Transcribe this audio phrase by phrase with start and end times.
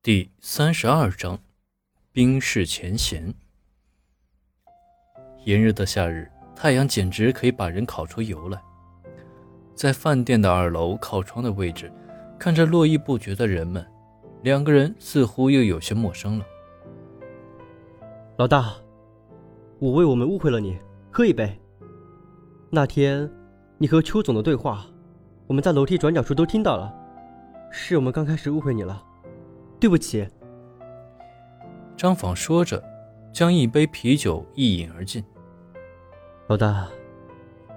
[0.00, 1.36] 第三十二章，
[2.12, 3.34] 冰释前嫌。
[5.44, 8.62] 炎热的夏日，太阳简直可以把人烤出油来。
[9.74, 11.92] 在饭店的二楼靠窗的位置，
[12.38, 13.84] 看着络绎不绝的人们，
[14.42, 16.46] 两个人似乎又有些陌生了。
[18.36, 18.74] 老大，
[19.80, 20.78] 我为我们误会了你，
[21.10, 21.60] 喝一杯。
[22.70, 23.28] 那天
[23.78, 24.86] 你和邱总的对话，
[25.48, 26.94] 我们在楼梯转角处都听到了，
[27.72, 29.04] 是我们刚开始误会你了。
[29.80, 30.26] 对不起，
[31.96, 32.82] 张访说着，
[33.32, 35.24] 将一杯啤酒一饮而尽。
[36.48, 36.88] 老大，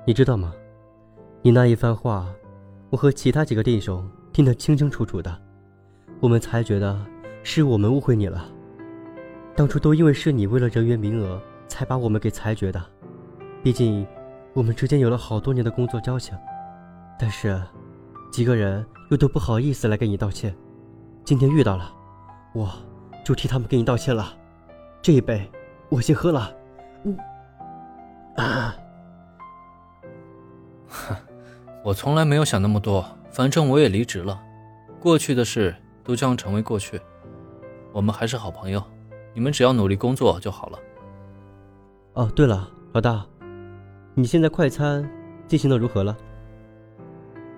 [0.05, 0.53] 你知道吗？
[1.43, 2.27] 你那一番话，
[2.89, 5.39] 我和其他几个弟兄听得清清楚楚的。
[6.19, 6.99] 我们才觉得
[7.43, 8.51] 是我们误会你了。
[9.55, 12.83] 当初都因为是你为了人员名额才把我们给裁决的。
[13.61, 14.07] 毕竟，
[14.53, 16.35] 我们之间有了好多年的工作交情。
[17.20, 17.61] 但是，
[18.31, 20.55] 几个人又都不好意思来跟你道歉。
[21.23, 21.91] 今天遇到了，
[22.53, 22.70] 我
[23.23, 24.34] 就替他们给你道歉了。
[25.02, 25.49] 这一杯，
[25.90, 26.54] 我先喝了。
[27.04, 28.76] 我，啊，
[31.84, 34.41] 我从来没有想那么多，反正我也离职了，
[34.99, 36.99] 过去的事都将成为过去。
[37.93, 38.84] 我们还是好朋友，
[39.34, 40.79] 你们只要努力工作就好了。
[42.13, 43.26] 哦，对了，老大，
[44.15, 45.10] 你现在快餐
[45.48, 46.17] 进行的如何了？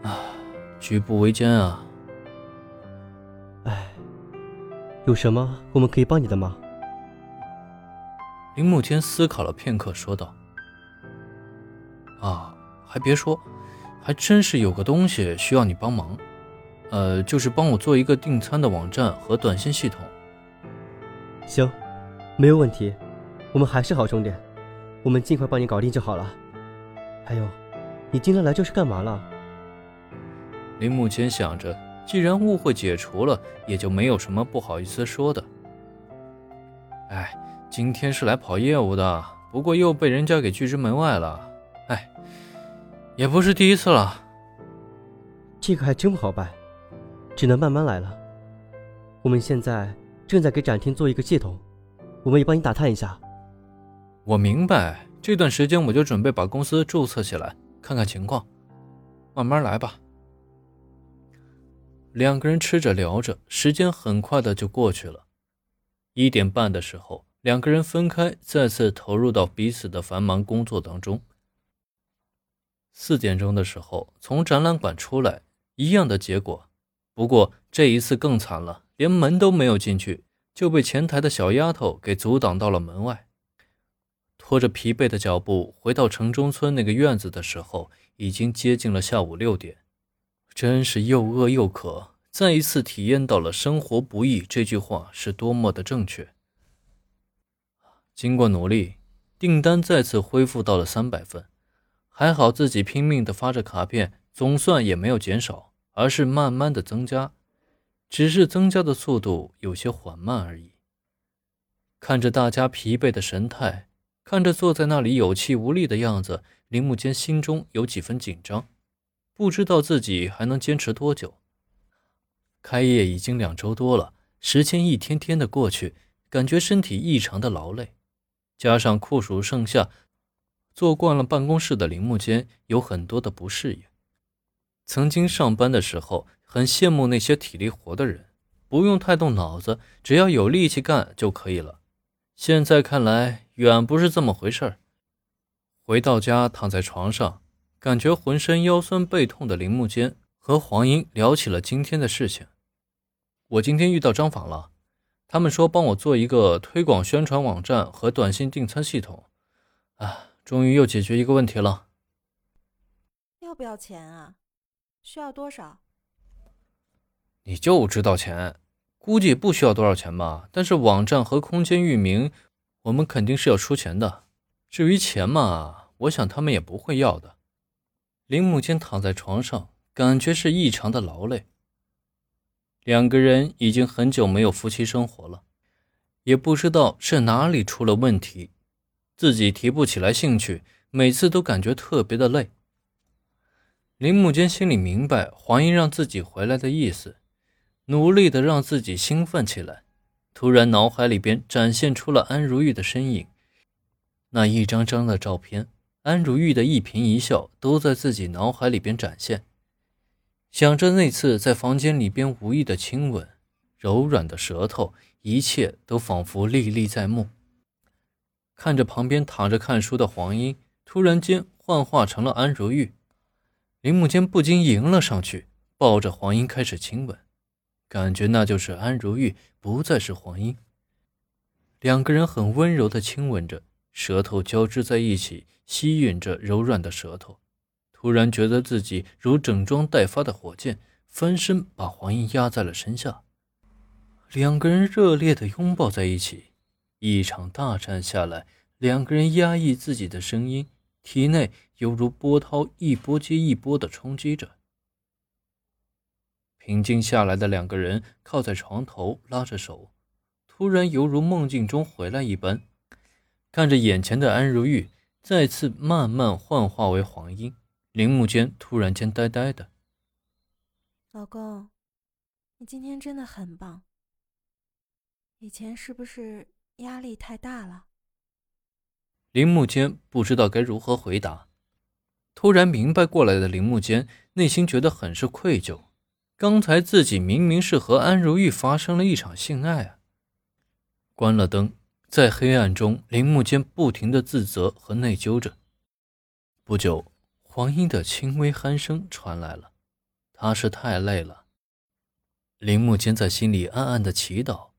[0.04, 0.20] 啊，
[0.80, 1.84] 举步维艰啊。
[5.06, 6.56] 有什么我们可以帮你的吗？
[8.56, 10.34] 林木天思考了片刻，说道
[12.22, 13.38] ：“啊，还别说，
[14.02, 16.18] 还真是有个东西需要你帮忙。
[16.90, 20.00] 呃，就是帮我做一个订餐的网站和短信系统。”
[21.46, 21.70] 行，
[22.38, 22.94] 没有问题。
[23.52, 24.32] 我们还是好兄弟，
[25.04, 26.26] 我们尽快帮你搞定就好了。
[27.26, 27.46] 还有，
[28.10, 29.22] 你今天来这是干嘛了？
[30.80, 31.78] 林木谦想着。
[32.06, 35.44] 既然误会解除了，也就没有什么不好意思说的。
[37.10, 37.34] 哎，
[37.70, 41.50] 今天是来跑业务的，不过又被人家给拒之门外了。
[41.88, 42.10] 哎，
[43.16, 44.22] 也不是第一次了。
[45.60, 46.50] 这个还真不好办，
[47.36, 48.14] 只能慢慢来了。
[49.22, 49.94] 我们现在
[50.28, 51.58] 正在给展厅做一个系统，
[52.24, 53.18] 我们也帮你打探一下。
[54.26, 58.46] 我明白，这段时间我就准备把公司注册起来，看看情况，
[59.34, 59.94] 慢慢来吧。
[62.14, 65.26] 两个人吃着聊着，时间很快的就过去了。
[66.14, 71.22] 一点半的时候，两个人分开，再次投入到彼此的繁忙工作当中。
[72.92, 75.42] 四点钟的时候，从展览馆出来，
[75.76, 76.70] 一样的结果，
[77.16, 80.24] 不过这一次更惨了，连门都没有进去，
[80.54, 83.28] 就被前台的小丫头给阻挡到了门外。
[84.38, 89.78] 拖着疲惫的脚步回到城中村那个院子的时候，已经接近了下午六点。
[90.54, 96.30] 真是又饿又渴，再一次体验到了“生活不易”这句话是多么的正确。
[98.14, 98.96] 经过努力，
[99.40, 101.46] 订单再次恢复到了三百份，
[102.08, 107.34] 还好自己拼命的发着卡片，总算也没有减少，而是慢慢的增加，
[108.08, 110.74] 只是增加的速度有些缓慢而已。
[112.00, 113.88] 看着大家疲惫的神态，
[114.24, 118.68] 看着坐在那里有气无力的样子，林木间心中有几分紧张。
[119.34, 121.40] 不知道自己还能坚持多久。
[122.62, 125.96] 开业已经两周多了，时间一天天的过去，
[126.30, 127.96] 感觉身体异常的劳累，
[128.58, 129.90] 加上酷暑盛夏，
[130.74, 133.84] 坐惯了办公室的林木间有很多的不适应。
[134.86, 138.30] 曾经上班的时候，很羡慕那些体力活的人，
[138.68, 141.82] 不用太动脑子，只要有力气干就可以了。
[142.36, 144.80] 现在看来，远不是这么回事儿。
[145.86, 147.43] 回到家，躺在床上。
[147.84, 152.48] 感觉浑身腰酸背痛的林木间和黄英聊起了今天的事情。
[153.46, 154.72] 我今天遇到张访了，
[155.28, 159.26] 他们说帮我做一个推广宣传网站和短信订餐系统。
[159.96, 161.88] 啊，终于又解决一个问题了。
[163.42, 164.36] 要不要钱啊？
[165.02, 165.80] 需要多少？
[167.44, 168.56] 你就知道钱，
[168.98, 170.48] 估计不需要多少钱吧。
[170.54, 172.32] 但是网站和空间域名，
[172.84, 174.24] 我们肯定是要出钱的。
[174.70, 177.36] 至于钱嘛，我想他们也不会要的。
[178.34, 181.46] 林木间躺在床上，感觉是异常的劳累。
[182.84, 185.44] 两个人已经很久没有夫妻生活了，
[186.24, 188.50] 也不知道是哪里出了问题，
[189.16, 192.50] 自己提不起来兴趣，每次都感觉特别的累。
[194.00, 197.18] 林木间心里明白黄英让自己回来的意思，
[197.86, 199.84] 努力的让自己兴奋起来。
[200.34, 203.28] 突然，脑海里边展现出了安如玉的身影，
[204.32, 205.68] 那一张张的照片。
[206.04, 209.46] 安如玉的一颦一笑都在自己脑海里边展现，
[210.52, 213.30] 想着那次在房间里边无意的亲吻，
[213.78, 217.30] 柔软的舌头，一切都仿佛历历在目。
[218.54, 222.94] 看着旁边躺着看书的黄英，突然间幻化成了安如玉，
[223.80, 225.48] 林木间不禁迎了上去，
[225.78, 227.18] 抱着黄英开始亲吻，
[227.88, 230.58] 感觉那就是安如玉，不再是黄英。
[231.80, 233.64] 两个人很温柔的亲吻着，
[233.94, 237.40] 舌头交织在一起，吸吮着柔软的舌头。
[237.92, 243.24] 突然觉得自己如整装待发的火箭，翻身把黄英压在了身下。
[244.34, 246.54] 两个人热烈的拥抱在一起，
[247.00, 248.46] 一场大战下来，
[248.78, 250.70] 两个人压抑自己的声音，
[251.02, 254.58] 体内犹如波涛一波接一波的冲击着。
[256.58, 259.92] 平静下来的两个人靠在床头，拉着手。
[260.48, 262.64] 突然，犹如梦境中回来一般，
[263.52, 264.90] 看着眼前的安如玉
[265.24, 267.56] 再次慢慢幻化为黄莺，
[267.94, 269.72] 林木间突然间呆呆的。
[271.14, 271.70] 老公，
[272.58, 273.84] 你今天真的很棒。
[275.40, 277.86] 以前是不是压力太大了？
[279.32, 281.48] 林木间不知道该如何回答。
[282.36, 285.86] 突然明白过来的林木间，内心觉得很是愧疚。
[286.36, 290.00] 刚才自己明明是和安如玉发生了一场性爱啊！
[291.16, 291.78] 关了灯，
[292.14, 295.58] 在黑暗中，林木间不停的自责和内疚着。
[296.64, 297.12] 不久，
[297.42, 299.72] 黄莺的轻微鼾声传来了，
[300.32, 301.48] 他是太累了。
[302.60, 304.74] 林木间在心里暗暗的祈祷，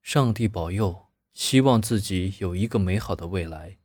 [0.00, 3.78] 上帝保佑，希望自己有一个美好的未来。